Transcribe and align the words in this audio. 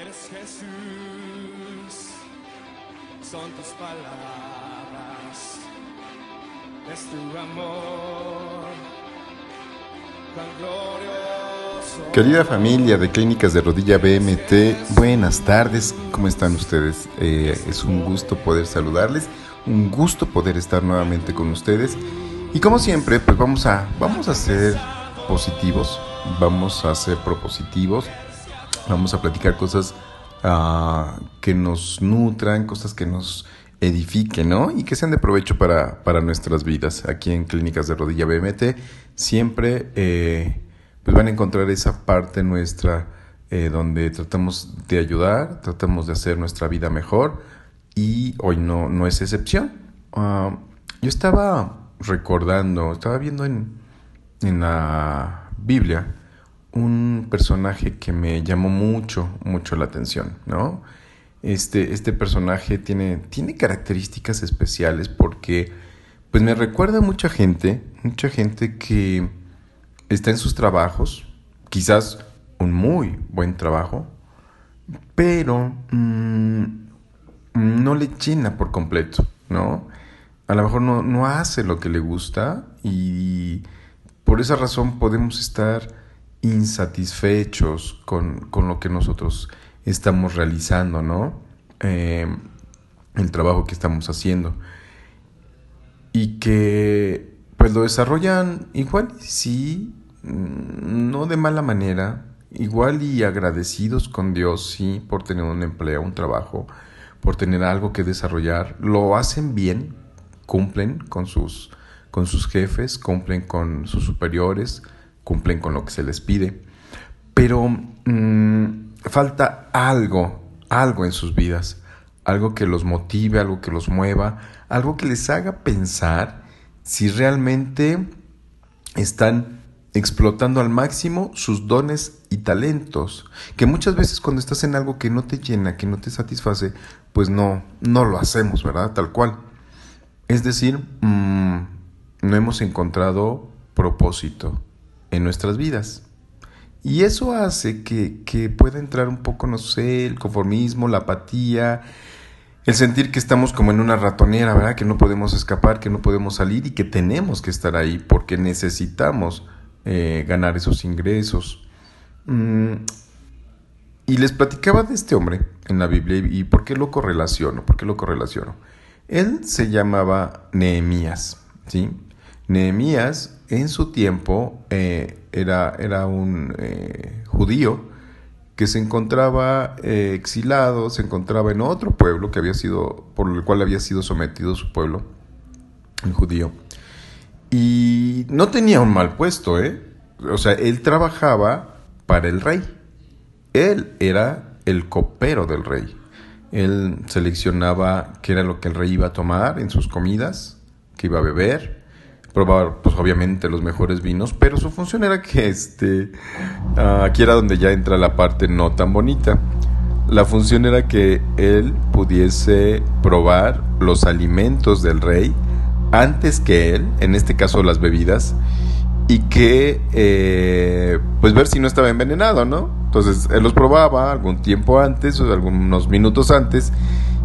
eres 0.00 0.28
Jesús, 0.30 0.66
son 3.22 3.50
tus 3.52 3.66
palabras, 3.78 5.58
es 6.92 7.00
tu 7.10 7.38
amor 7.38 8.64
tan 10.34 10.46
glorioso. 10.58 12.12
Querida 12.12 12.44
familia 12.44 12.98
de 12.98 13.10
Clínicas 13.10 13.52
de 13.52 13.60
Rodilla 13.60 13.98
BMT, 13.98 14.96
buenas 14.96 15.40
tardes, 15.40 15.94
¿cómo 16.10 16.28
están 16.28 16.54
ustedes? 16.54 17.08
Eh, 17.18 17.58
es 17.68 17.84
un 17.84 18.04
gusto 18.04 18.36
poder 18.36 18.66
saludarles, 18.66 19.28
un 19.66 19.90
gusto 19.90 20.26
poder 20.26 20.56
estar 20.56 20.82
nuevamente 20.82 21.32
con 21.32 21.50
ustedes. 21.50 21.96
Y 22.52 22.60
como 22.60 22.78
siempre, 22.78 23.20
pues 23.20 23.36
vamos 23.36 23.66
a, 23.66 23.86
vamos 23.98 24.28
a 24.28 24.34
ser 24.34 24.76
positivos, 25.28 26.00
vamos 26.40 26.84
a 26.84 26.94
ser 26.94 27.16
propositivos, 27.18 28.06
vamos 28.88 29.14
a 29.14 29.20
platicar 29.20 29.56
cosas 29.56 29.94
ah, 30.42 31.18
que 31.40 31.54
nos 31.54 32.00
nutran, 32.02 32.66
cosas 32.66 32.94
que 32.94 33.06
nos 33.06 33.46
edifiquen, 33.80 34.48
¿no? 34.48 34.70
Y 34.70 34.84
que 34.84 34.96
sean 34.96 35.10
de 35.10 35.18
provecho 35.18 35.58
para, 35.58 36.02
para 36.04 36.20
nuestras 36.20 36.64
vidas. 36.64 37.06
Aquí 37.08 37.32
en 37.32 37.44
Clínicas 37.44 37.86
de 37.86 37.94
Rodilla 37.94 38.24
BMT 38.24 38.76
siempre 39.14 39.90
eh, 39.94 40.60
pues 41.02 41.16
van 41.16 41.26
a 41.26 41.30
encontrar 41.30 41.68
esa 41.70 42.04
parte 42.04 42.42
nuestra 42.42 43.08
eh, 43.50 43.68
donde 43.70 44.10
tratamos 44.10 44.74
de 44.88 44.98
ayudar, 44.98 45.60
tratamos 45.60 46.06
de 46.06 46.14
hacer 46.14 46.38
nuestra 46.38 46.66
vida 46.68 46.90
mejor 46.90 47.42
y 47.94 48.34
hoy 48.38 48.56
no, 48.56 48.88
no 48.88 49.06
es 49.06 49.20
excepción. 49.20 49.72
Ah, 50.12 50.58
yo 51.02 51.08
estaba 51.08 51.90
recordando, 52.00 52.92
estaba 52.92 53.18
viendo 53.18 53.44
en, 53.44 53.78
en 54.42 54.60
la 54.60 55.50
Biblia 55.58 56.14
un 56.74 57.28
personaje 57.30 57.98
que 57.98 58.12
me 58.12 58.42
llamó 58.42 58.68
mucho, 58.68 59.28
mucho 59.44 59.76
la 59.76 59.86
atención, 59.86 60.38
¿no? 60.44 60.82
Este, 61.42 61.92
este 61.92 62.12
personaje 62.12 62.78
tiene, 62.78 63.18
tiene 63.18 63.56
características 63.56 64.42
especiales 64.42 65.08
porque 65.08 65.72
pues 66.30 66.42
me 66.42 66.54
recuerda 66.54 66.98
a 66.98 67.00
mucha 67.00 67.28
gente, 67.28 67.82
mucha 68.02 68.28
gente 68.28 68.76
que 68.76 69.28
está 70.08 70.30
en 70.30 70.36
sus 70.36 70.54
trabajos, 70.54 71.28
quizás 71.70 72.24
un 72.58 72.72
muy 72.72 73.20
buen 73.28 73.56
trabajo, 73.56 74.06
pero 75.14 75.76
mm, 75.92 76.64
no 77.54 77.94
le 77.94 78.08
llena 78.08 78.56
por 78.56 78.72
completo, 78.72 79.26
¿no? 79.48 79.86
A 80.48 80.54
lo 80.54 80.64
mejor 80.64 80.82
no, 80.82 81.02
no 81.02 81.26
hace 81.26 81.62
lo 81.62 81.78
que 81.78 81.88
le 81.88 82.00
gusta 82.00 82.66
y 82.82 83.62
por 84.24 84.40
esa 84.40 84.56
razón 84.56 84.98
podemos 84.98 85.38
estar 85.38 86.03
insatisfechos 86.44 88.00
con, 88.04 88.40
con 88.50 88.68
lo 88.68 88.78
que 88.78 88.88
nosotros 88.88 89.48
estamos 89.84 90.34
realizando, 90.34 91.02
¿no? 91.02 91.40
Eh, 91.80 92.26
el 93.14 93.30
trabajo 93.30 93.64
que 93.64 93.74
estamos 93.74 94.08
haciendo. 94.08 94.54
Y 96.12 96.38
que 96.38 97.34
pues 97.56 97.72
lo 97.72 97.82
desarrollan 97.82 98.66
igual, 98.72 99.08
sí, 99.20 99.94
mm, 100.22 101.10
no 101.10 101.26
de 101.26 101.36
mala 101.36 101.62
manera, 101.62 102.26
igual 102.50 103.02
y 103.02 103.22
agradecidos 103.22 104.08
con 104.08 104.34
Dios, 104.34 104.70
sí, 104.70 105.04
por 105.08 105.22
tener 105.22 105.44
un 105.44 105.62
empleo, 105.62 106.02
un 106.02 106.14
trabajo, 106.14 106.66
por 107.20 107.36
tener 107.36 107.62
algo 107.64 107.92
que 107.92 108.04
desarrollar. 108.04 108.76
Lo 108.80 109.16
hacen 109.16 109.54
bien, 109.54 109.94
cumplen 110.46 110.98
con 110.98 111.26
sus, 111.26 111.70
con 112.10 112.26
sus 112.26 112.46
jefes, 112.46 112.98
cumplen 112.98 113.42
con 113.42 113.86
sus 113.86 114.04
superiores, 114.04 114.82
cumplen 115.24 115.58
con 115.58 115.74
lo 115.74 115.84
que 115.84 115.90
se 115.90 116.02
les 116.02 116.20
pide. 116.20 116.62
Pero 117.32 117.68
mm, 117.68 118.92
falta 119.02 119.70
algo, 119.72 120.44
algo 120.68 121.04
en 121.04 121.12
sus 121.12 121.34
vidas, 121.34 121.78
algo 122.24 122.54
que 122.54 122.66
los 122.66 122.84
motive, 122.84 123.40
algo 123.40 123.60
que 123.60 123.70
los 123.70 123.88
mueva, 123.88 124.38
algo 124.68 124.96
que 124.96 125.06
les 125.06 125.28
haga 125.30 125.64
pensar 125.64 126.44
si 126.82 127.08
realmente 127.08 128.08
están 128.94 129.62
explotando 129.94 130.60
al 130.60 130.70
máximo 130.70 131.30
sus 131.34 131.66
dones 131.66 132.18
y 132.28 132.38
talentos, 132.38 133.30
que 133.56 133.66
muchas 133.66 133.94
veces 133.94 134.20
cuando 134.20 134.40
estás 134.40 134.64
en 134.64 134.74
algo 134.74 134.98
que 134.98 135.08
no 135.08 135.24
te 135.24 135.38
llena, 135.38 135.76
que 135.76 135.86
no 135.86 135.98
te 135.98 136.10
satisface, 136.10 136.72
pues 137.12 137.30
no, 137.30 137.62
no 137.80 138.04
lo 138.04 138.18
hacemos, 138.18 138.64
¿verdad? 138.64 138.92
Tal 138.92 139.12
cual. 139.12 139.38
Es 140.26 140.42
decir, 140.42 140.78
mmm, 141.00 141.58
no 142.22 142.36
hemos 142.36 142.60
encontrado 142.60 143.48
propósito 143.74 144.60
en 145.14 145.24
nuestras 145.24 145.56
vidas. 145.56 146.02
Y 146.82 147.02
eso 147.02 147.32
hace 147.32 147.82
que, 147.82 148.22
que, 148.24 148.50
pueda 148.50 148.78
entrar 148.78 149.08
un 149.08 149.22
poco, 149.22 149.46
no 149.46 149.56
sé, 149.56 150.06
el 150.06 150.18
conformismo, 150.18 150.86
la 150.86 150.98
apatía, 150.98 151.80
el 152.66 152.74
sentir 152.74 153.10
que 153.10 153.18
estamos 153.18 153.52
como 153.52 153.70
en 153.70 153.80
una 153.80 153.96
ratonera, 153.96 154.54
¿verdad? 154.54 154.74
Que 154.74 154.84
no 154.84 154.98
podemos 154.98 155.32
escapar, 155.32 155.80
que 155.80 155.90
no 155.90 156.02
podemos 156.02 156.36
salir 156.36 156.66
y 156.66 156.70
que 156.72 156.84
tenemos 156.84 157.40
que 157.40 157.50
estar 157.50 157.74
ahí 157.76 158.04
porque 158.06 158.36
necesitamos 158.36 159.46
eh, 159.86 160.24
ganar 160.28 160.56
esos 160.56 160.84
ingresos. 160.84 161.66
Mm, 162.26 162.74
y 164.06 164.16
les 164.18 164.32
platicaba 164.32 164.82
de 164.82 164.94
este 164.94 165.14
hombre 165.14 165.40
en 165.66 165.78
la 165.78 165.86
Biblia 165.86 166.18
y 166.18 166.44
por 166.44 166.64
qué 166.64 166.74
lo 166.74 166.90
correlaciono, 166.90 167.64
por 167.64 167.76
qué 167.76 167.86
lo 167.86 167.96
correlaciono. 167.96 168.54
Él 169.08 169.44
se 169.44 169.70
llamaba 169.70 170.48
Nehemías, 170.52 171.38
¿sí? 171.66 171.90
Nehemías 172.48 173.38
en 173.48 173.68
su 173.68 173.92
tiempo 173.92 174.64
eh, 174.70 175.18
era, 175.32 175.74
era, 175.78 176.06
un 176.06 176.54
eh, 176.58 177.24
judío 177.26 177.80
que 178.56 178.66
se 178.66 178.78
encontraba 178.78 179.76
eh, 179.82 180.12
exilado, 180.14 180.90
se 180.90 181.02
encontraba 181.02 181.52
en 181.52 181.60
otro 181.60 181.92
pueblo 181.92 182.30
que 182.30 182.38
había 182.38 182.54
sido, 182.54 183.06
por 183.14 183.34
el 183.34 183.42
cual 183.44 183.62
había 183.62 183.80
sido 183.80 184.02
sometido 184.02 184.54
su 184.54 184.72
pueblo, 184.72 185.02
el 186.04 186.12
judío. 186.12 186.52
Y 187.50 188.26
no 188.28 188.48
tenía 188.48 188.80
un 188.80 188.92
mal 188.92 189.16
puesto, 189.16 189.60
¿eh? 189.62 189.80
O 190.30 190.38
sea, 190.38 190.52
él 190.52 190.82
trabajaba 190.82 191.76
para 192.06 192.28
el 192.28 192.40
rey. 192.40 192.62
Él 193.52 193.94
era 194.00 194.58
el 194.64 194.88
copero 194.88 195.46
del 195.46 195.64
rey. 195.64 195.96
Él 196.52 196.98
seleccionaba 197.06 198.14
qué 198.22 198.32
era 198.32 198.42
lo 198.42 198.60
que 198.60 198.68
el 198.68 198.74
rey 198.74 198.92
iba 198.92 199.08
a 199.08 199.12
tomar 199.12 199.58
en 199.58 199.70
sus 199.70 199.88
comidas, 199.88 200.60
que 200.96 201.08
iba 201.08 201.18
a 201.18 201.22
beber, 201.22 201.83
probar, 202.34 202.82
pues 202.82 202.96
obviamente 202.96 203.48
los 203.48 203.62
mejores 203.62 204.02
vinos, 204.02 204.34
pero 204.34 204.56
su 204.58 204.70
función 204.70 205.04
era 205.04 205.22
que 205.22 205.48
este, 205.48 206.10
aquí 206.76 207.22
era 207.22 207.34
donde 207.34 207.56
ya 207.56 207.70
entra 207.70 207.96
la 207.96 208.16
parte 208.16 208.48
no 208.48 208.72
tan 208.72 208.92
bonita. 208.92 209.38
La 210.08 210.24
función 210.26 210.66
era 210.66 210.86
que 210.86 211.22
él 211.38 211.72
pudiese 211.92 212.82
probar 213.02 213.62
los 213.80 214.04
alimentos 214.04 214.82
del 214.82 215.00
rey 215.00 215.32
antes 215.92 216.40
que 216.40 216.74
él, 216.74 216.86
en 217.00 217.14
este 217.14 217.36
caso 217.36 217.62
las 217.62 217.78
bebidas, 217.78 218.34
y 219.06 219.20
que 219.20 219.80
eh, 219.92 220.98
pues 221.20 221.34
ver 221.34 221.46
si 221.46 221.60
no 221.60 221.68
estaba 221.68 221.88
envenenado, 221.88 222.44
¿no? 222.44 222.68
Entonces 222.86 223.28
él 223.32 223.44
los 223.44 223.52
probaba 223.52 224.10
algún 224.10 224.42
tiempo 224.42 224.80
antes 224.80 225.20
o 225.20 225.32
algunos 225.32 225.88
minutos 225.88 226.30
antes 226.30 226.72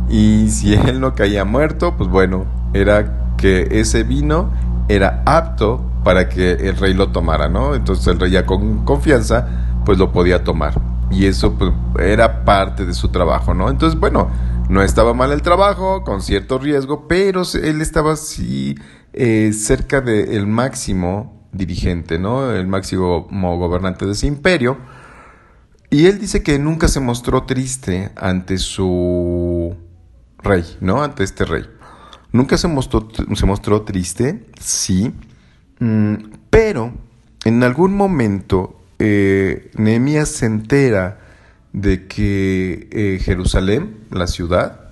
y 0.10 0.50
si 0.50 0.74
él 0.74 1.00
no 1.00 1.16
caía 1.16 1.46
muerto, 1.46 1.96
pues 1.98 2.10
bueno, 2.10 2.46
era 2.74 3.36
que 3.38 3.68
ese 3.72 4.04
vino 4.04 4.52
era 4.90 5.24
apto 5.26 5.86
para 6.04 6.28
que 6.28 6.52
el 6.52 6.76
rey 6.76 6.94
lo 6.94 7.12
tomara, 7.12 7.48
¿no? 7.48 7.76
Entonces 7.76 8.08
el 8.08 8.20
rey 8.20 8.32
ya 8.32 8.46
con 8.46 8.84
confianza 8.84 9.82
pues 9.86 9.98
lo 9.98 10.12
podía 10.12 10.44
tomar 10.44 10.74
y 11.12 11.28
eso 11.28 11.54
pues, 11.54 11.72
era 12.00 12.44
parte 12.44 12.86
de 12.86 12.94
su 12.94 13.10
trabajo, 13.10 13.54
¿no? 13.54 13.70
Entonces 13.70 13.98
bueno, 14.00 14.30
no 14.68 14.82
estaba 14.82 15.14
mal 15.14 15.32
el 15.32 15.42
trabajo, 15.42 16.04
con 16.04 16.22
cierto 16.22 16.58
riesgo, 16.58 17.08
pero 17.08 17.44
él 17.62 17.82
estaba 17.82 18.14
así 18.14 18.76
eh, 19.14 19.52
cerca 19.54 20.02
del 20.02 20.48
máximo 20.48 21.48
dirigente, 21.52 22.20
¿no? 22.20 22.52
El 22.52 22.68
máximo 22.68 23.28
gobernante 23.30 24.06
de 24.06 24.12
ese 24.12 24.28
imperio. 24.28 24.78
Y 25.92 26.06
él 26.06 26.20
dice 26.20 26.44
que 26.44 26.60
nunca 26.60 26.88
se 26.88 27.00
mostró 27.00 27.44
triste 27.44 28.12
ante 28.16 28.60
su 28.60 29.76
rey, 30.38 30.64
¿no? 30.82 31.02
Ante 31.02 31.24
este 31.24 31.46
rey. 31.46 31.66
Nunca 32.32 32.58
se 32.58 32.68
mostró, 32.68 33.08
se 33.36 33.46
mostró 33.46 33.82
triste, 33.82 34.46
sí, 34.60 35.14
mm, 35.80 36.14
pero 36.50 36.94
en 37.46 37.64
algún 37.64 37.96
momento 37.96 38.82
eh, 39.00 39.72
Nehemías 39.76 40.30
se 40.30 40.46
entera 40.46 41.20
de 41.74 42.08
que 42.08 42.88
eh, 42.92 43.20
Jerusalén, 43.24 43.98
la 44.12 44.28
ciudad, 44.28 44.92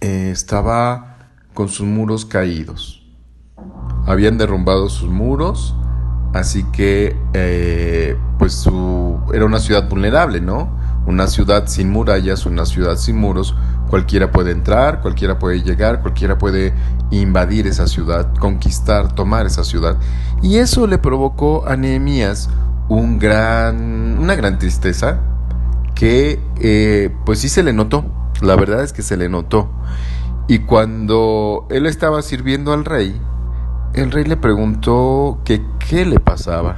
eh, 0.00 0.30
estaba 0.32 1.30
con 1.54 1.68
sus 1.68 1.86
muros 1.86 2.24
caídos 2.26 3.06
habían 4.06 4.38
derrumbado 4.38 4.88
sus 4.88 5.10
muros, 5.10 5.74
así 6.32 6.64
que 6.72 7.16
eh, 7.34 8.16
pues 8.38 8.52
su, 8.54 9.18
era 9.34 9.44
una 9.44 9.58
ciudad 9.58 9.88
vulnerable, 9.88 10.40
¿no? 10.40 10.78
Una 11.06 11.26
ciudad 11.26 11.66
sin 11.66 11.90
murallas, 11.90 12.46
una 12.46 12.64
ciudad 12.66 12.96
sin 12.96 13.16
muros, 13.16 13.54
cualquiera 13.88 14.30
puede 14.32 14.50
entrar, 14.50 15.00
cualquiera 15.00 15.38
puede 15.38 15.62
llegar, 15.62 16.00
cualquiera 16.00 16.38
puede 16.38 16.74
invadir 17.10 17.66
esa 17.66 17.86
ciudad, 17.86 18.34
conquistar, 18.38 19.14
tomar 19.14 19.46
esa 19.46 19.64
ciudad. 19.64 19.96
Y 20.42 20.56
eso 20.58 20.86
le 20.86 20.98
provocó 20.98 21.66
a 21.66 21.76
Nehemías 21.76 22.50
un 22.88 23.18
gran, 23.18 24.18
una 24.18 24.34
gran 24.34 24.58
tristeza 24.58 25.20
que 25.94 26.40
eh, 26.60 27.14
pues 27.24 27.40
sí 27.40 27.48
se 27.48 27.62
le 27.62 27.72
notó, 27.72 28.04
la 28.42 28.56
verdad 28.56 28.82
es 28.82 28.92
que 28.92 29.02
se 29.02 29.16
le 29.16 29.28
notó. 29.28 29.70
Y 30.48 30.60
cuando 30.60 31.66
él 31.70 31.86
estaba 31.86 32.22
sirviendo 32.22 32.72
al 32.72 32.84
rey, 32.84 33.20
el 33.94 34.12
rey 34.12 34.24
le 34.24 34.36
preguntó 34.36 35.40
que 35.44 35.62
qué 35.88 36.04
le 36.04 36.20
pasaba. 36.20 36.76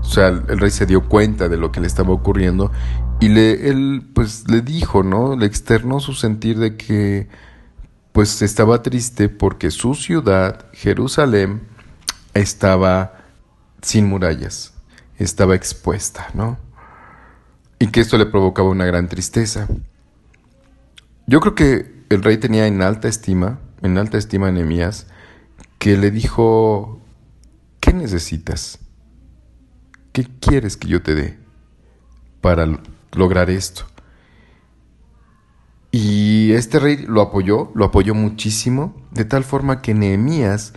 O 0.00 0.04
sea, 0.04 0.28
el 0.28 0.58
rey 0.58 0.70
se 0.70 0.86
dio 0.86 1.08
cuenta 1.08 1.48
de 1.48 1.56
lo 1.56 1.72
que 1.72 1.80
le 1.80 1.86
estaba 1.86 2.12
ocurriendo 2.12 2.70
y 3.20 3.28
le, 3.28 3.68
él 3.68 4.08
pues 4.14 4.48
le 4.48 4.60
dijo, 4.60 5.02
¿no? 5.02 5.36
Le 5.36 5.46
externó 5.46 6.00
su 6.00 6.14
sentir 6.14 6.58
de 6.58 6.76
que 6.76 7.28
pues 8.12 8.42
estaba 8.42 8.82
triste 8.82 9.28
porque 9.28 9.70
su 9.70 9.94
ciudad, 9.94 10.66
Jerusalén, 10.72 11.62
estaba 12.34 13.24
sin 13.82 14.06
murallas, 14.06 14.74
estaba 15.18 15.54
expuesta, 15.54 16.28
¿no? 16.34 16.58
Y 17.78 17.88
que 17.88 18.00
esto 18.00 18.18
le 18.18 18.26
provocaba 18.26 18.68
una 18.68 18.86
gran 18.86 19.08
tristeza. 19.08 19.68
Yo 21.26 21.40
creo 21.40 21.54
que 21.54 22.04
el 22.08 22.22
rey 22.22 22.38
tenía 22.38 22.66
en 22.66 22.82
alta 22.82 23.08
estima, 23.08 23.60
en 23.82 23.98
alta 23.98 24.18
estima 24.18 24.48
a 24.48 24.52
Nehemías, 24.52 25.06
que 25.78 25.96
le 25.96 26.10
dijo, 26.10 27.00
¿qué 27.80 27.92
necesitas? 27.92 28.78
¿Qué 30.12 30.26
quieres 30.40 30.76
que 30.76 30.88
yo 30.88 31.02
te 31.02 31.14
dé 31.14 31.38
para 32.40 32.66
lograr 33.12 33.50
esto? 33.50 33.84
Y 35.90 36.52
este 36.52 36.78
rey 36.78 36.98
lo 37.06 37.22
apoyó, 37.22 37.70
lo 37.74 37.86
apoyó 37.86 38.14
muchísimo, 38.14 38.94
de 39.10 39.24
tal 39.24 39.42
forma 39.42 39.80
que 39.80 39.94
Nehemías, 39.94 40.74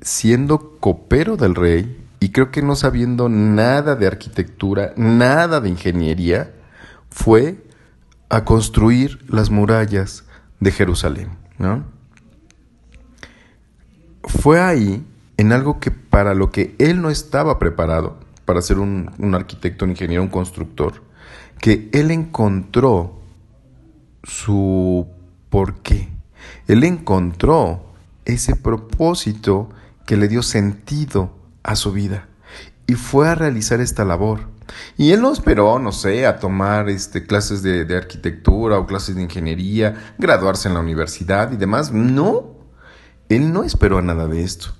siendo 0.00 0.78
copero 0.80 1.36
del 1.36 1.54
rey, 1.54 2.04
y 2.20 2.30
creo 2.30 2.50
que 2.50 2.62
no 2.62 2.74
sabiendo 2.74 3.28
nada 3.28 3.94
de 3.94 4.06
arquitectura, 4.06 4.92
nada 4.96 5.60
de 5.60 5.68
ingeniería, 5.68 6.54
fue 7.10 7.62
a 8.28 8.44
construir 8.44 9.24
las 9.28 9.50
murallas 9.50 10.24
de 10.60 10.72
Jerusalén. 10.72 11.30
¿no? 11.58 11.84
Fue 14.24 14.60
ahí, 14.60 15.06
en 15.36 15.52
algo 15.52 15.78
que 15.78 15.90
para 15.90 16.34
lo 16.34 16.50
que 16.50 16.74
él 16.78 17.00
no 17.00 17.10
estaba 17.10 17.58
preparado, 17.58 18.18
para 18.44 18.62
ser 18.62 18.78
un, 18.78 19.10
un 19.18 19.34
arquitecto, 19.34 19.84
un 19.84 19.92
ingeniero, 19.92 20.22
un 20.22 20.28
constructor, 20.28 21.02
que 21.60 21.88
él 21.92 22.10
encontró 22.10 23.20
su 24.22 25.06
por 25.50 25.76
qué. 25.82 26.08
Él 26.66 26.84
encontró 26.84 27.92
ese 28.24 28.56
propósito 28.56 29.70
que 30.06 30.16
le 30.16 30.28
dio 30.28 30.42
sentido 30.42 31.32
a 31.62 31.76
su 31.76 31.92
vida 31.92 32.28
y 32.86 32.94
fue 32.94 33.28
a 33.28 33.34
realizar 33.34 33.80
esta 33.80 34.04
labor. 34.04 34.48
Y 34.96 35.12
él 35.12 35.20
no 35.20 35.32
esperó, 35.32 35.78
no 35.78 35.92
sé, 35.92 36.26
a 36.26 36.38
tomar 36.38 36.88
este, 36.88 37.26
clases 37.26 37.62
de, 37.62 37.96
arquitectura 37.96 38.78
o 38.78 38.86
clases 38.86 39.16
de 39.16 39.22
ingeniería, 39.22 40.14
graduarse 40.18 40.68
en 40.68 40.74
la 40.74 40.80
universidad 40.80 41.52
y 41.52 41.56
demás. 41.56 41.92
No, 41.92 42.56
él 43.28 43.52
no 43.52 43.64
esperó 43.64 44.02
nada 44.02 44.26
de 44.26 44.42
esto. 44.42 44.74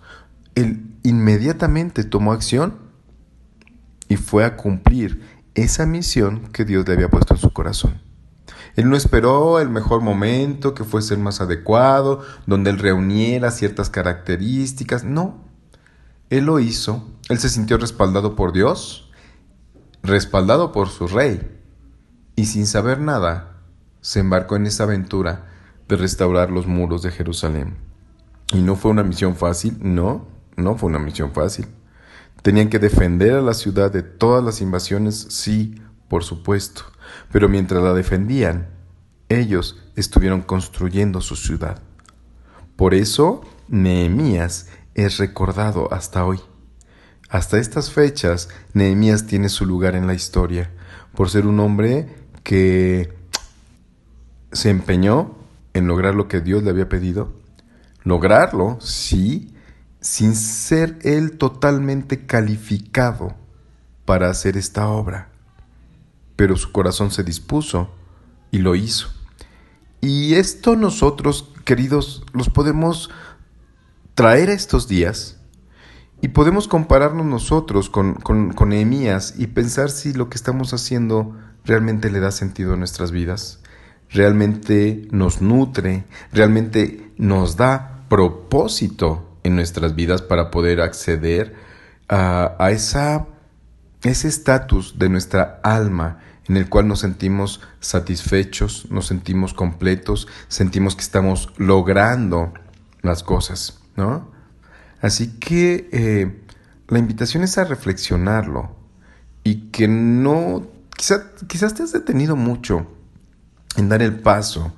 Él 0.55 0.95
inmediatamente 1.03 2.05
tomó 2.05 2.33
acción 2.33 2.75
y 4.09 4.17
fue 4.17 4.45
a 4.45 4.57
cumplir 4.57 5.38
esa 5.63 5.87
misión 5.87 6.49
que 6.53 6.65
Dios 6.65 6.87
le 6.87 6.95
había 6.95 7.11
puesto 7.11 7.35
en 7.35 7.41
su 7.41 7.53
corazón. 7.53 8.01
Él 8.77 8.89
no 8.89 8.97
esperó 8.97 9.61
el 9.61 9.71
mejor 9.71 10.03
momento, 10.03 10.75
que 10.75 10.85
fuese 10.85 11.15
el 11.15 11.21
más 11.21 11.41
adecuado, 11.41 12.23
donde 12.47 12.71
él 12.71 12.79
reuniera 12.79 13.51
ciertas 13.51 13.91
características. 13.91 15.05
No, 15.05 15.45
él 16.31 16.45
lo 16.45 16.61
hizo. 16.61 17.09
Él 17.29 17.39
se 17.39 17.49
sintió 17.49 17.77
respaldado 17.77 18.37
por 18.37 18.53
Dios, 18.53 19.11
respaldado 20.03 20.73
por 20.73 20.89
su 20.89 21.09
rey, 21.09 21.61
y 22.37 22.47
sin 22.47 22.67
saber 22.67 23.01
nada, 23.01 23.57
se 24.01 24.21
embarcó 24.21 24.57
en 24.57 24.67
esa 24.67 24.85
aventura 24.85 25.47
de 25.89 25.97
restaurar 25.97 26.51
los 26.51 26.67
muros 26.67 27.03
de 27.03 27.11
Jerusalén. 27.11 27.77
Y 28.53 28.63
no 28.63 28.77
fue 28.77 28.91
una 28.91 29.03
misión 29.03 29.35
fácil, 29.37 29.77
no, 29.81 30.29
no 30.57 30.77
fue 30.77 30.89
una 30.89 30.99
misión 30.99 31.33
fácil. 31.33 31.67
Tenían 32.43 32.69
que 32.69 32.79
defender 32.79 33.35
a 33.35 33.43
la 33.43 33.55
ciudad 33.55 33.91
de 33.91 34.03
todas 34.03 34.45
las 34.45 34.61
invasiones, 34.61 35.27
sí, 35.31 35.81
por 36.09 36.25
supuesto, 36.25 36.83
pero 37.33 37.49
mientras 37.49 37.83
la 37.83 37.93
defendían, 37.95 38.69
ellos 39.29 39.83
estuvieron 39.97 40.43
construyendo 40.43 41.21
su 41.21 41.37
ciudad. 41.37 41.83
Por 42.77 42.95
eso, 42.95 43.43
Nehemías 43.69 44.69
es 44.95 45.19
recordado 45.19 45.93
hasta 45.93 46.25
hoy. 46.25 46.41
Hasta 47.29 47.59
estas 47.59 47.91
fechas, 47.91 48.49
Nehemías 48.73 49.27
tiene 49.27 49.49
su 49.49 49.67
lugar 49.67 49.95
en 49.95 50.07
la 50.07 50.15
historia, 50.15 50.71
por 51.15 51.29
ser 51.29 51.47
un 51.47 51.61
hombre 51.61 52.15
que 52.43 53.13
se 54.53 54.71
empeñó 54.71 55.37
en 55.75 55.87
lograr 55.87 56.15
lo 56.15 56.29
que 56.29 56.41
Dios 56.41 56.63
le 56.63 56.71
había 56.71 56.89
pedido. 56.89 57.35
Lograrlo, 58.03 58.79
sí, 58.81 59.55
sin 60.09 60.35
ser 60.37 60.99
él 61.03 61.37
totalmente 61.37 62.25
calificado 62.25 63.35
para 64.07 64.31
hacer 64.31 64.57
esta 64.57 64.89
obra. 64.89 65.29
Pero 66.35 66.57
su 66.57 66.73
corazón 66.73 67.11
se 67.11 67.23
dispuso 67.23 67.91
y 68.51 68.61
lo 68.61 68.75
hizo. 68.75 69.09
Y 70.01 70.33
esto 70.37 70.77
nosotros, 70.77 71.53
queridos, 71.67 72.25
los 72.33 72.49
podemos 72.49 73.11
traer 74.15 74.49
a 74.49 74.55
estos 74.55 74.89
días 74.89 75.41
y 76.23 76.29
podemos 76.29 76.69
compararnos 76.69 77.27
nosotros 77.27 77.91
con, 77.91 78.15
con, 78.15 78.55
con 78.55 78.71
Nehemías 78.71 79.35
y 79.37 79.49
pensar 79.49 79.91
si 79.91 80.15
lo 80.15 80.31
que 80.31 80.37
estamos 80.37 80.73
haciendo 80.73 81.37
realmente 81.67 82.11
le 82.11 82.21
da 82.21 82.31
sentido 82.31 82.73
a 82.73 82.77
nuestras 82.79 83.11
vidas, 83.11 83.61
realmente 84.09 85.07
nos 85.11 85.43
nutre, 85.43 86.07
realmente 86.33 87.13
nos 87.19 87.57
da 87.57 88.07
propósito 88.09 89.28
en 89.49 89.57
nuestras 89.57 89.95
vidas 89.95 90.23
para 90.23 90.51
poder 90.51 90.81
acceder 90.81 91.55
a, 92.09 92.55
a 92.59 92.71
esa, 92.71 93.27
ese 94.03 94.29
estatus 94.29 94.99
de 94.99 95.09
nuestra 95.09 95.61
alma 95.63 96.21
en 96.49 96.57
el 96.57 96.69
cual 96.69 96.89
nos 96.89 97.01
sentimos 97.01 97.61
satisfechos, 97.81 98.87
nos 98.91 99.07
sentimos 99.07 99.53
completos, 99.53 100.29
sentimos 100.49 100.97
que 100.97 101.03
estamos 101.03 101.53
logrando 101.59 102.55
las 103.03 103.23
cosas. 103.23 103.81
¿no? 103.97 104.31
Así 105.01 105.39
que 105.39 105.89
eh, 105.93 106.43
la 106.89 106.99
invitación 106.99 107.43
es 107.43 107.59
a 107.59 107.65
reflexionarlo 107.65 108.75
y 109.45 109.71
que 109.71 109.89
no, 109.89 110.67
quizá, 110.97 111.33
quizás 111.47 111.75
te 111.75 111.83
has 111.83 111.93
detenido 111.93 112.35
mucho 112.35 112.87
en 113.77 113.89
dar 113.89 114.03
el 114.03 114.19
paso 114.19 114.73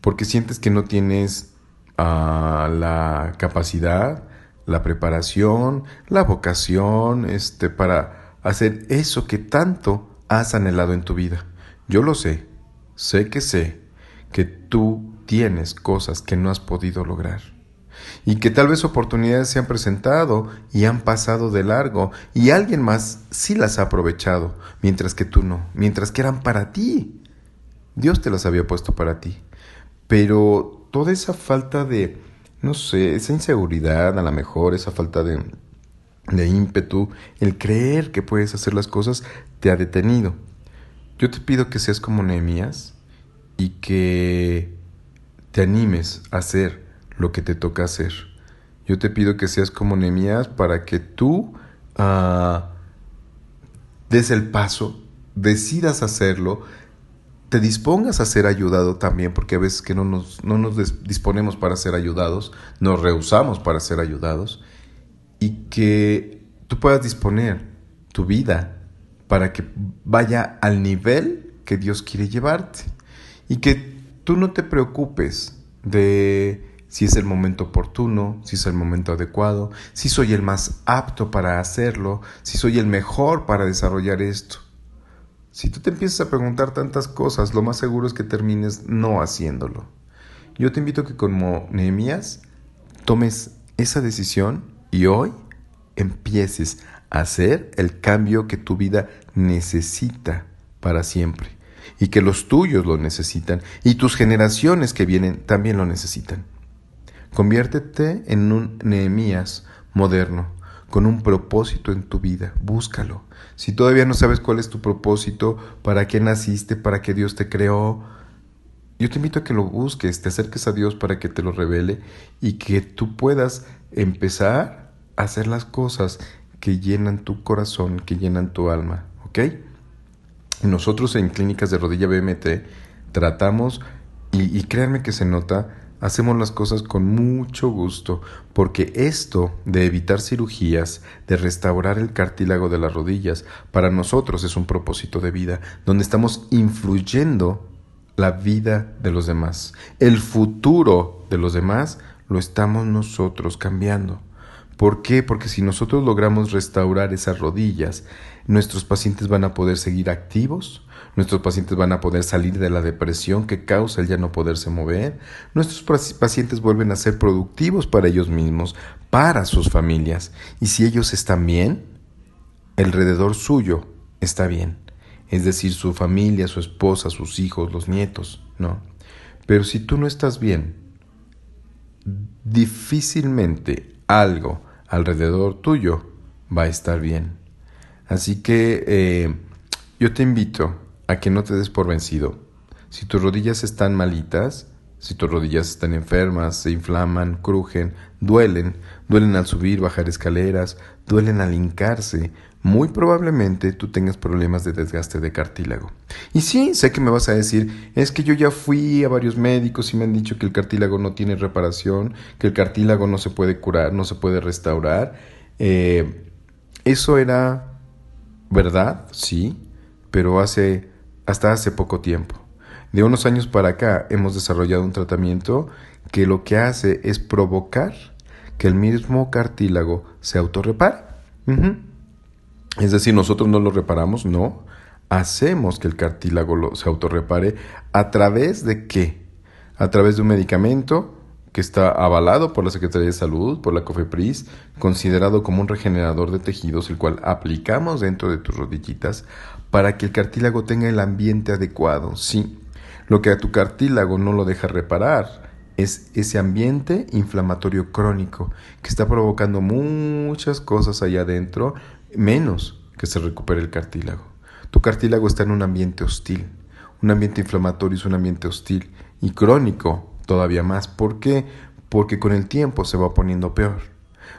porque 0.00 0.24
sientes 0.24 0.60
que 0.60 0.70
no 0.70 0.84
tienes 0.84 1.50
uh, 1.98 2.68
la 2.70 3.34
capacidad, 3.38 4.24
la 4.66 4.82
preparación, 4.82 5.84
la 6.08 6.24
vocación, 6.24 7.28
este, 7.28 7.70
para 7.70 8.34
hacer 8.42 8.86
eso 8.88 9.26
que 9.26 9.38
tanto 9.38 10.08
has 10.28 10.54
anhelado 10.54 10.92
en 10.92 11.02
tu 11.02 11.14
vida. 11.14 11.44
Yo 11.88 12.02
lo 12.02 12.14
sé, 12.14 12.46
sé 12.94 13.28
que 13.30 13.40
sé 13.40 13.80
que 14.32 14.44
tú 14.44 15.14
tienes 15.26 15.74
cosas 15.74 16.22
que 16.22 16.36
no 16.36 16.50
has 16.50 16.60
podido 16.60 17.04
lograr 17.04 17.40
y 18.24 18.36
que 18.36 18.50
tal 18.50 18.68
vez 18.68 18.84
oportunidades 18.84 19.48
se 19.48 19.58
han 19.58 19.66
presentado 19.66 20.50
y 20.72 20.84
han 20.84 21.00
pasado 21.00 21.50
de 21.50 21.64
largo 21.64 22.12
y 22.34 22.50
alguien 22.50 22.82
más 22.82 23.20
sí 23.30 23.54
las 23.54 23.78
ha 23.78 23.82
aprovechado, 23.82 24.56
mientras 24.82 25.14
que 25.14 25.24
tú 25.24 25.42
no, 25.42 25.66
mientras 25.74 26.12
que 26.12 26.20
eran 26.20 26.42
para 26.42 26.72
ti. 26.72 27.22
Dios 27.94 28.20
te 28.20 28.30
las 28.30 28.44
había 28.44 28.66
puesto 28.66 28.94
para 28.94 29.20
ti. 29.20 29.38
Pero 30.06 30.75
toda 30.96 31.12
esa 31.12 31.34
falta 31.34 31.84
de, 31.84 32.16
no 32.62 32.72
sé, 32.72 33.16
esa 33.16 33.34
inseguridad, 33.34 34.18
a 34.18 34.22
lo 34.22 34.32
mejor, 34.32 34.72
esa 34.72 34.90
falta 34.90 35.22
de, 35.22 35.44
de 36.32 36.48
ímpetu, 36.48 37.10
el 37.38 37.58
creer 37.58 38.12
que 38.12 38.22
puedes 38.22 38.54
hacer 38.54 38.72
las 38.72 38.88
cosas, 38.88 39.22
te 39.60 39.70
ha 39.70 39.76
detenido. 39.76 40.36
Yo 41.18 41.30
te 41.30 41.38
pido 41.40 41.68
que 41.68 41.80
seas 41.80 42.00
como 42.00 42.22
Nehemías 42.22 42.94
y 43.58 43.72
que 43.82 44.74
te 45.52 45.60
animes 45.60 46.22
a 46.30 46.38
hacer 46.38 46.82
lo 47.18 47.30
que 47.30 47.42
te 47.42 47.54
toca 47.54 47.84
hacer. 47.84 48.14
Yo 48.86 48.98
te 48.98 49.10
pido 49.10 49.36
que 49.36 49.48
seas 49.48 49.70
como 49.70 49.96
Nehemías 49.96 50.48
para 50.48 50.86
que 50.86 50.98
tú 50.98 51.52
ah, 51.96 52.70
des 54.08 54.30
el 54.30 54.48
paso, 54.48 54.98
decidas 55.34 56.02
hacerlo, 56.02 56.62
te 57.48 57.60
dispongas 57.60 58.20
a 58.20 58.26
ser 58.26 58.46
ayudado 58.46 58.96
también, 58.96 59.32
porque 59.32 59.54
a 59.54 59.58
veces 59.58 59.82
que 59.82 59.94
no 59.94 60.04
nos, 60.04 60.42
no 60.44 60.58
nos 60.58 61.04
disponemos 61.04 61.56
para 61.56 61.76
ser 61.76 61.94
ayudados, 61.94 62.52
nos 62.80 63.00
rehusamos 63.00 63.58
para 63.58 63.80
ser 63.80 64.00
ayudados, 64.00 64.62
y 65.38 65.66
que 65.70 66.44
tú 66.66 66.80
puedas 66.80 67.02
disponer 67.02 67.64
tu 68.12 68.24
vida 68.24 68.82
para 69.28 69.52
que 69.52 69.64
vaya 70.04 70.58
al 70.62 70.82
nivel 70.82 71.54
que 71.64 71.76
Dios 71.76 72.02
quiere 72.02 72.28
llevarte, 72.28 72.80
y 73.48 73.58
que 73.58 74.02
tú 74.24 74.36
no 74.36 74.52
te 74.52 74.62
preocupes 74.62 75.56
de 75.84 76.66
si 76.88 77.04
es 77.04 77.16
el 77.16 77.24
momento 77.24 77.64
oportuno, 77.64 78.40
si 78.44 78.56
es 78.56 78.66
el 78.66 78.72
momento 78.72 79.12
adecuado, 79.12 79.70
si 79.92 80.08
soy 80.08 80.32
el 80.32 80.42
más 80.42 80.80
apto 80.86 81.30
para 81.30 81.60
hacerlo, 81.60 82.22
si 82.42 82.58
soy 82.58 82.78
el 82.78 82.86
mejor 82.86 83.46
para 83.46 83.66
desarrollar 83.66 84.22
esto. 84.22 84.65
Si 85.56 85.70
tú 85.70 85.80
te 85.80 85.88
empiezas 85.88 86.20
a 86.20 86.28
preguntar 86.28 86.74
tantas 86.74 87.08
cosas, 87.08 87.54
lo 87.54 87.62
más 87.62 87.78
seguro 87.78 88.06
es 88.06 88.12
que 88.12 88.24
termines 88.24 88.90
no 88.90 89.22
haciéndolo. 89.22 89.86
Yo 90.58 90.70
te 90.70 90.80
invito 90.80 91.00
a 91.00 91.06
que 91.06 91.16
como 91.16 91.66
Nehemías 91.70 92.42
tomes 93.06 93.52
esa 93.78 94.02
decisión 94.02 94.64
y 94.90 95.06
hoy 95.06 95.32
empieces 95.96 96.80
a 97.08 97.20
hacer 97.20 97.70
el 97.76 98.00
cambio 98.00 98.46
que 98.48 98.58
tu 98.58 98.76
vida 98.76 99.08
necesita 99.34 100.44
para 100.80 101.02
siempre 101.02 101.48
y 101.98 102.08
que 102.08 102.20
los 102.20 102.48
tuyos 102.48 102.84
lo 102.84 102.98
necesitan 102.98 103.62
y 103.82 103.94
tus 103.94 104.14
generaciones 104.14 104.92
que 104.92 105.06
vienen 105.06 105.38
también 105.46 105.78
lo 105.78 105.86
necesitan. 105.86 106.44
Conviértete 107.32 108.24
en 108.26 108.52
un 108.52 108.78
Nehemías 108.84 109.64
moderno, 109.94 110.48
con 110.90 111.06
un 111.06 111.22
propósito 111.22 111.92
en 111.92 112.02
tu 112.02 112.20
vida. 112.20 112.54
Búscalo. 112.62 113.22
Si 113.56 113.72
todavía 113.72 114.04
no 114.04 114.14
sabes 114.14 114.40
cuál 114.40 114.58
es 114.58 114.68
tu 114.68 114.80
propósito, 114.80 115.56
para 115.82 116.06
qué 116.06 116.20
naciste, 116.20 116.76
para 116.76 117.02
qué 117.02 117.14
Dios 117.14 117.34
te 117.34 117.48
creó, 117.48 118.04
yo 118.98 119.10
te 119.10 119.16
invito 119.16 119.40
a 119.40 119.44
que 119.44 119.52
lo 119.54 119.64
busques, 119.64 120.22
te 120.22 120.28
acerques 120.28 120.66
a 120.66 120.72
Dios 120.72 120.94
para 120.94 121.18
que 121.18 121.28
te 121.28 121.42
lo 121.42 121.52
revele 121.52 122.00
y 122.40 122.54
que 122.54 122.80
tú 122.80 123.16
puedas 123.16 123.66
empezar 123.92 124.92
a 125.16 125.22
hacer 125.22 125.46
las 125.46 125.64
cosas 125.64 126.18
que 126.60 126.78
llenan 126.78 127.18
tu 127.18 127.42
corazón, 127.42 128.00
que 128.00 128.16
llenan 128.16 128.52
tu 128.52 128.70
alma. 128.70 129.04
¿Ok? 129.26 129.40
Nosotros 130.62 131.14
en 131.16 131.28
Clínicas 131.28 131.70
de 131.70 131.78
Rodilla 131.78 132.06
BMT 132.06 132.46
tratamos, 133.12 133.82
y, 134.32 134.58
y 134.58 134.64
créanme 134.64 135.02
que 135.02 135.12
se 135.12 135.24
nota, 135.24 135.68
hacemos 136.00 136.36
las 136.36 136.50
cosas 136.50 136.82
con 136.82 137.04
mucho 137.04 137.68
gusto, 137.68 138.20
porque 138.52 138.92
esto 138.94 139.52
de 139.64 139.86
evitar 139.86 140.20
cirugías, 140.20 141.02
de 141.26 141.36
restaurar 141.36 141.98
el 141.98 142.12
cartílago 142.12 142.68
de 142.68 142.78
las 142.78 142.94
rodillas, 142.94 143.44
para 143.70 143.90
nosotros 143.90 144.44
es 144.44 144.56
un 144.56 144.66
propósito 144.66 145.20
de 145.20 145.30
vida, 145.30 145.60
donde 145.84 146.02
estamos 146.02 146.46
influyendo 146.50 147.66
la 148.16 148.32
vida 148.32 148.94
de 149.02 149.10
los 149.10 149.26
demás. 149.26 149.74
El 149.98 150.18
futuro 150.18 151.26
de 151.30 151.38
los 151.38 151.52
demás 151.52 151.98
lo 152.28 152.38
estamos 152.38 152.86
nosotros 152.86 153.56
cambiando. 153.56 154.20
¿Por 154.76 155.02
qué? 155.02 155.22
Porque 155.22 155.48
si 155.48 155.62
nosotros 155.62 156.04
logramos 156.04 156.52
restaurar 156.52 157.14
esas 157.14 157.38
rodillas, 157.38 158.04
nuestros 158.46 158.84
pacientes 158.84 159.28
van 159.28 159.44
a 159.44 159.54
poder 159.54 159.78
seguir 159.78 160.10
activos, 160.10 160.85
nuestros 161.16 161.40
pacientes 161.40 161.76
van 161.76 161.92
a 161.92 162.00
poder 162.00 162.22
salir 162.22 162.58
de 162.58 162.70
la 162.70 162.82
depresión 162.82 163.46
que 163.46 163.64
causa 163.64 164.00
el 164.00 164.06
ya 164.06 164.16
no 164.16 164.32
poderse 164.32 164.70
mover, 164.70 165.18
nuestros 165.54 165.82
pacientes 166.14 166.60
vuelven 166.60 166.92
a 166.92 166.96
ser 166.96 167.18
productivos 167.18 167.86
para 167.86 168.08
ellos 168.08 168.28
mismos, 168.28 168.74
para 169.10 169.44
sus 169.44 169.70
familias, 169.70 170.32
y 170.60 170.66
si 170.66 170.84
ellos 170.84 171.12
están 171.12 171.46
bien, 171.46 171.84
alrededor 172.76 173.34
suyo 173.34 173.86
está 174.20 174.46
bien, 174.46 174.78
es 175.28 175.44
decir, 175.44 175.72
su 175.72 175.94
familia, 175.94 176.48
su 176.48 176.60
esposa, 176.60 177.10
sus 177.10 177.38
hijos, 177.38 177.72
los 177.72 177.88
nietos, 177.88 178.42
¿no? 178.58 178.80
Pero 179.46 179.64
si 179.64 179.80
tú 179.80 179.96
no 179.96 180.06
estás 180.06 180.40
bien, 180.40 180.74
difícilmente 182.44 183.94
algo 184.06 184.60
alrededor 184.88 185.60
tuyo 185.60 186.10
va 186.56 186.62
a 186.62 186.68
estar 186.68 187.00
bien. 187.00 187.38
Así 188.08 188.42
que 188.42 188.84
eh, 188.86 189.34
yo 189.98 190.12
te 190.12 190.22
invito 190.22 190.74
a 191.06 191.20
que 191.20 191.30
no 191.30 191.44
te 191.44 191.54
des 191.54 191.70
por 191.70 191.86
vencido. 191.86 192.38
Si 192.90 193.06
tus 193.06 193.22
rodillas 193.22 193.64
están 193.64 193.94
malitas, 193.94 194.68
si 194.98 195.14
tus 195.14 195.30
rodillas 195.30 195.68
están 195.68 195.92
enfermas, 195.92 196.56
se 196.56 196.70
inflaman, 196.70 197.38
crujen, 197.42 197.94
duelen, 198.20 198.76
duelen 199.08 199.36
al 199.36 199.46
subir, 199.46 199.80
bajar 199.80 200.08
escaleras, 200.08 200.78
duelen 201.06 201.40
al 201.40 201.54
hincarse, 201.54 202.32
muy 202.62 202.88
probablemente 202.88 203.72
tú 203.72 203.88
tengas 203.88 204.16
problemas 204.16 204.64
de 204.64 204.72
desgaste 204.72 205.20
de 205.20 205.30
cartílago. 205.30 205.92
Y 206.32 206.40
sí, 206.40 206.74
sé 206.74 206.90
que 206.90 207.00
me 207.00 207.10
vas 207.10 207.28
a 207.28 207.34
decir, 207.34 207.92
es 207.94 208.10
que 208.10 208.24
yo 208.24 208.34
ya 208.34 208.50
fui 208.50 209.04
a 209.04 209.08
varios 209.08 209.36
médicos 209.36 209.92
y 209.92 209.96
me 209.96 210.04
han 210.04 210.12
dicho 210.12 210.38
que 210.38 210.46
el 210.46 210.52
cartílago 210.52 210.98
no 210.98 211.12
tiene 211.12 211.36
reparación, 211.36 212.14
que 212.38 212.48
el 212.48 212.52
cartílago 212.52 213.06
no 213.06 213.18
se 213.18 213.30
puede 213.30 213.60
curar, 213.60 213.92
no 213.92 214.04
se 214.04 214.16
puede 214.16 214.40
restaurar. 214.40 215.14
Eh, 215.60 216.24
eso 216.84 217.18
era 217.18 217.78
verdad, 218.50 219.06
sí, 219.12 219.56
pero 220.10 220.40
hace 220.40 220.88
hasta 221.26 221.52
hace 221.52 221.70
poco 221.70 222.00
tiempo. 222.00 222.36
De 222.92 223.02
unos 223.02 223.26
años 223.26 223.46
para 223.46 223.70
acá 223.70 224.06
hemos 224.10 224.34
desarrollado 224.34 224.82
un 224.82 224.92
tratamiento 224.92 225.68
que 226.10 226.26
lo 226.26 226.44
que 226.44 226.56
hace 226.56 227.00
es 227.04 227.18
provocar 227.18 227.94
que 228.58 228.68
el 228.68 228.74
mismo 228.74 229.30
cartílago 229.30 230.04
se 230.20 230.38
autorrepare. 230.38 231.04
Es 232.80 232.92
decir, 232.92 233.14
nosotros 233.14 233.48
no 233.48 233.60
lo 233.60 233.70
reparamos, 233.70 234.24
no. 234.24 234.62
Hacemos 235.08 235.78
que 235.78 235.88
el 235.88 235.96
cartílago 235.96 236.74
se 236.74 236.88
autorrepare 236.88 237.56
a 237.92 238.10
través 238.10 238.64
de 238.64 238.86
qué? 238.86 239.22
A 239.76 239.90
través 239.90 240.16
de 240.16 240.22
un 240.22 240.28
medicamento 240.28 241.14
que 241.52 241.60
está 241.60 241.88
avalado 241.88 242.52
por 242.52 242.64
la 242.64 242.70
Secretaría 242.70 243.06
de 243.06 243.12
Salud, 243.12 243.62
por 243.62 243.72
la 243.72 243.82
COFEPRIS, 243.82 244.46
considerado 244.78 245.42
como 245.42 245.62
un 245.62 245.68
regenerador 245.68 246.30
de 246.30 246.38
tejidos, 246.38 246.90
el 246.90 246.98
cual 246.98 247.18
aplicamos 247.22 248.00
dentro 248.00 248.30
de 248.30 248.36
tus 248.36 248.56
rodillitas 248.56 249.24
para 249.76 249.98
que 249.98 250.06
el 250.06 250.12
cartílago 250.12 250.64
tenga 250.64 250.88
el 250.88 250.98
ambiente 250.98 251.52
adecuado. 251.52 252.16
Sí, 252.16 252.58
lo 253.08 253.20
que 253.20 253.28
a 253.28 253.36
tu 253.36 253.52
cartílago 253.52 254.16
no 254.16 254.32
lo 254.32 254.46
deja 254.46 254.68
reparar 254.68 255.50
es 255.76 256.10
ese 256.14 256.38
ambiente 256.38 257.06
inflamatorio 257.12 257.92
crónico 257.92 258.50
que 258.80 258.88
está 258.88 259.06
provocando 259.06 259.60
muchas 259.60 260.62
cosas 260.62 261.02
allá 261.02 261.20
adentro, 261.20 261.74
menos 262.16 262.80
que 262.96 263.04
se 263.04 263.18
recupere 263.18 263.60
el 263.60 263.68
cartílago. 263.68 264.24
Tu 264.70 264.80
cartílago 264.80 265.26
está 265.26 265.42
en 265.42 265.50
un 265.50 265.60
ambiente 265.60 266.04
hostil. 266.04 266.46
Un 267.02 267.10
ambiente 267.10 267.42
inflamatorio 267.42 267.98
es 267.98 268.06
un 268.06 268.14
ambiente 268.14 268.48
hostil 268.48 268.90
y 269.20 269.32
crónico 269.32 270.10
todavía 270.24 270.62
más. 270.62 270.88
¿Por 270.88 271.20
qué? 271.20 271.44
Porque 271.90 272.18
con 272.18 272.32
el 272.32 272.48
tiempo 272.48 272.86
se 272.86 272.96
va 272.96 273.12
poniendo 273.12 273.54
peor. 273.54 273.80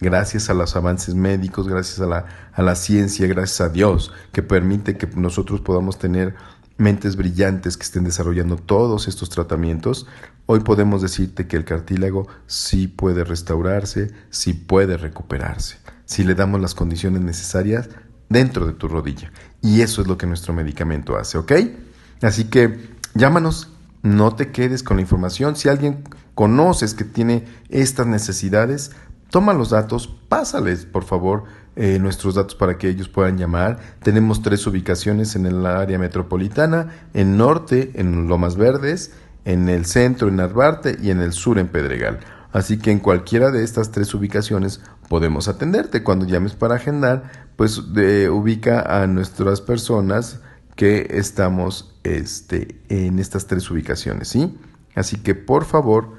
gracias 0.00 0.48
a 0.48 0.54
los 0.54 0.76
avances 0.76 1.14
médicos, 1.14 1.68
gracias 1.68 2.00
a 2.00 2.06
la, 2.06 2.26
a 2.52 2.62
la 2.62 2.74
ciencia, 2.74 3.26
gracias 3.26 3.60
a 3.60 3.68
Dios, 3.68 4.12
que 4.32 4.42
permite 4.42 4.96
que 4.96 5.08
nosotros 5.16 5.60
podamos 5.60 5.98
tener 5.98 6.34
mentes 6.76 7.16
brillantes 7.16 7.76
que 7.76 7.84
estén 7.84 8.04
desarrollando 8.04 8.56
todos 8.56 9.08
estos 9.08 9.30
tratamientos, 9.30 10.06
hoy 10.46 10.60
podemos 10.60 11.02
decirte 11.02 11.46
que 11.46 11.56
el 11.56 11.64
cartílago 11.64 12.26
sí 12.46 12.88
puede 12.88 13.24
restaurarse, 13.24 14.12
sí 14.30 14.54
puede 14.54 14.96
recuperarse, 14.96 15.78
si 16.04 16.24
le 16.24 16.34
damos 16.34 16.60
las 16.60 16.74
condiciones 16.74 17.22
necesarias 17.22 17.88
dentro 18.28 18.66
de 18.66 18.72
tu 18.72 18.88
rodilla. 18.88 19.32
Y 19.62 19.82
eso 19.82 20.02
es 20.02 20.08
lo 20.08 20.18
que 20.18 20.26
nuestro 20.26 20.52
medicamento 20.52 21.16
hace, 21.16 21.38
¿ok? 21.38 21.52
Así 22.22 22.44
que 22.44 22.90
llámanos, 23.14 23.70
no 24.02 24.34
te 24.34 24.50
quedes 24.50 24.82
con 24.82 24.98
la 24.98 25.02
información. 25.02 25.56
Si 25.56 25.68
alguien 25.68 26.04
conoces 26.34 26.94
que 26.94 27.04
tiene 27.04 27.46
estas 27.70 28.06
necesidades, 28.06 28.90
toma 29.30 29.54
los 29.54 29.70
datos, 29.70 30.08
pásales, 30.28 30.84
por 30.84 31.04
favor, 31.04 31.44
eh, 31.76 31.98
nuestros 31.98 32.36
datos 32.36 32.54
para 32.54 32.78
que 32.78 32.88
ellos 32.88 33.08
puedan 33.08 33.36
llamar. 33.36 33.78
Tenemos 34.02 34.42
tres 34.42 34.66
ubicaciones 34.66 35.36
en 35.36 35.46
el 35.46 35.66
área 35.66 35.98
metropolitana, 35.98 36.90
en 37.14 37.36
norte, 37.36 37.92
en 37.94 38.28
Lomas 38.28 38.56
Verdes, 38.56 39.12
en 39.44 39.68
el 39.68 39.84
centro, 39.84 40.28
en 40.28 40.40
Arbarte 40.40 40.96
y 41.02 41.10
en 41.10 41.20
el 41.20 41.32
sur, 41.32 41.58
en 41.58 41.68
Pedregal. 41.68 42.20
Así 42.52 42.78
que 42.78 42.92
en 42.92 43.00
cualquiera 43.00 43.50
de 43.50 43.64
estas 43.64 43.90
tres 43.90 44.14
ubicaciones 44.14 44.80
podemos 45.08 45.48
atenderte. 45.48 46.04
Cuando 46.04 46.24
llames 46.24 46.54
para 46.54 46.76
agendar, 46.76 47.48
pues 47.56 47.78
ubica 47.78 49.02
a 49.02 49.06
nuestras 49.08 49.60
personas 49.60 50.40
que 50.76 51.08
estamos 51.10 51.98
este, 52.04 52.80
en 52.88 53.18
estas 53.18 53.46
tres 53.46 53.70
ubicaciones, 53.70 54.28
¿sí? 54.28 54.56
Así 54.94 55.16
que 55.16 55.34
por 55.34 55.64
favor 55.64 56.14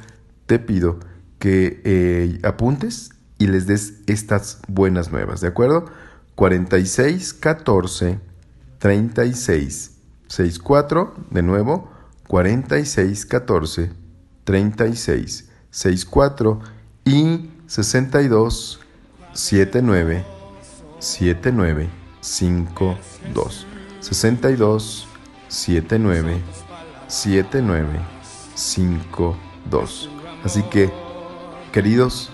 te 0.45 0.59
pido 0.59 0.99
que 1.39 1.81
eh, 1.83 2.39
apuntes 2.43 3.11
y 3.37 3.47
les 3.47 3.67
des 3.67 3.93
estas 4.07 4.59
buenas 4.67 5.11
nuevas, 5.11 5.41
¿de 5.41 5.47
acuerdo? 5.47 5.85
46 6.35 7.33
14 7.33 8.19
36 8.79 9.91
64, 10.27 11.13
de 11.31 11.43
nuevo, 11.43 11.89
46 12.27 13.25
14 13.25 13.91
36 14.43 15.49
64 15.69 16.59
y 17.05 17.49
62 17.67 18.79
79 19.33 20.23
79 20.99 21.89
52 22.21 23.67
62 23.99 25.07
79 25.47 26.41
79 27.07 27.99
52 28.55 30.09
así 30.43 30.63
que 30.63 30.91
queridos 31.71 32.31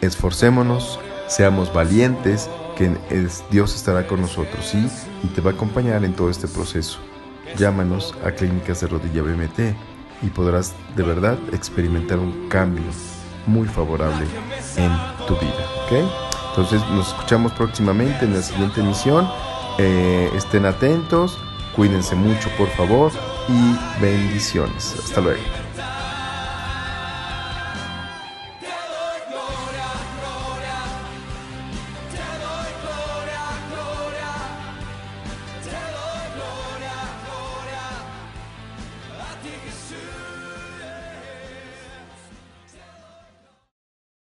esforcémonos, 0.00 0.98
seamos 1.28 1.72
valientes, 1.72 2.48
que 2.76 2.96
Dios 3.50 3.74
estará 3.74 4.06
con 4.06 4.20
nosotros. 4.20 4.72
Y 5.22 5.26
te 5.28 5.40
va 5.40 5.50
a 5.50 5.54
acompañar 5.54 6.04
en 6.04 6.14
todo 6.14 6.30
este 6.30 6.46
proceso. 6.46 6.98
Llámanos 7.56 8.14
a 8.24 8.30
Clínicas 8.30 8.80
de 8.80 8.86
Rodilla 8.86 9.22
BMT 9.22 9.74
y 10.22 10.26
podrás 10.28 10.74
de 10.96 11.02
verdad 11.02 11.38
experimentar 11.52 12.18
un 12.18 12.48
cambio 12.48 12.84
muy 13.46 13.66
favorable 13.66 14.26
en 14.76 14.90
tu 15.26 15.34
vida, 15.34 15.66
¿ok? 15.84 16.08
Entonces 16.50 16.80
nos 16.90 17.08
escuchamos 17.08 17.52
próximamente 17.52 18.24
en 18.24 18.34
la 18.34 18.42
siguiente 18.42 18.80
emisión. 18.80 19.28
Eh, 19.78 20.30
estén 20.34 20.66
atentos, 20.66 21.38
cuídense 21.74 22.14
mucho 22.14 22.50
por 22.58 22.68
favor 22.70 23.12
y 23.48 24.02
bendiciones. 24.02 24.96
Hasta 24.98 25.20
luego. 25.20 25.67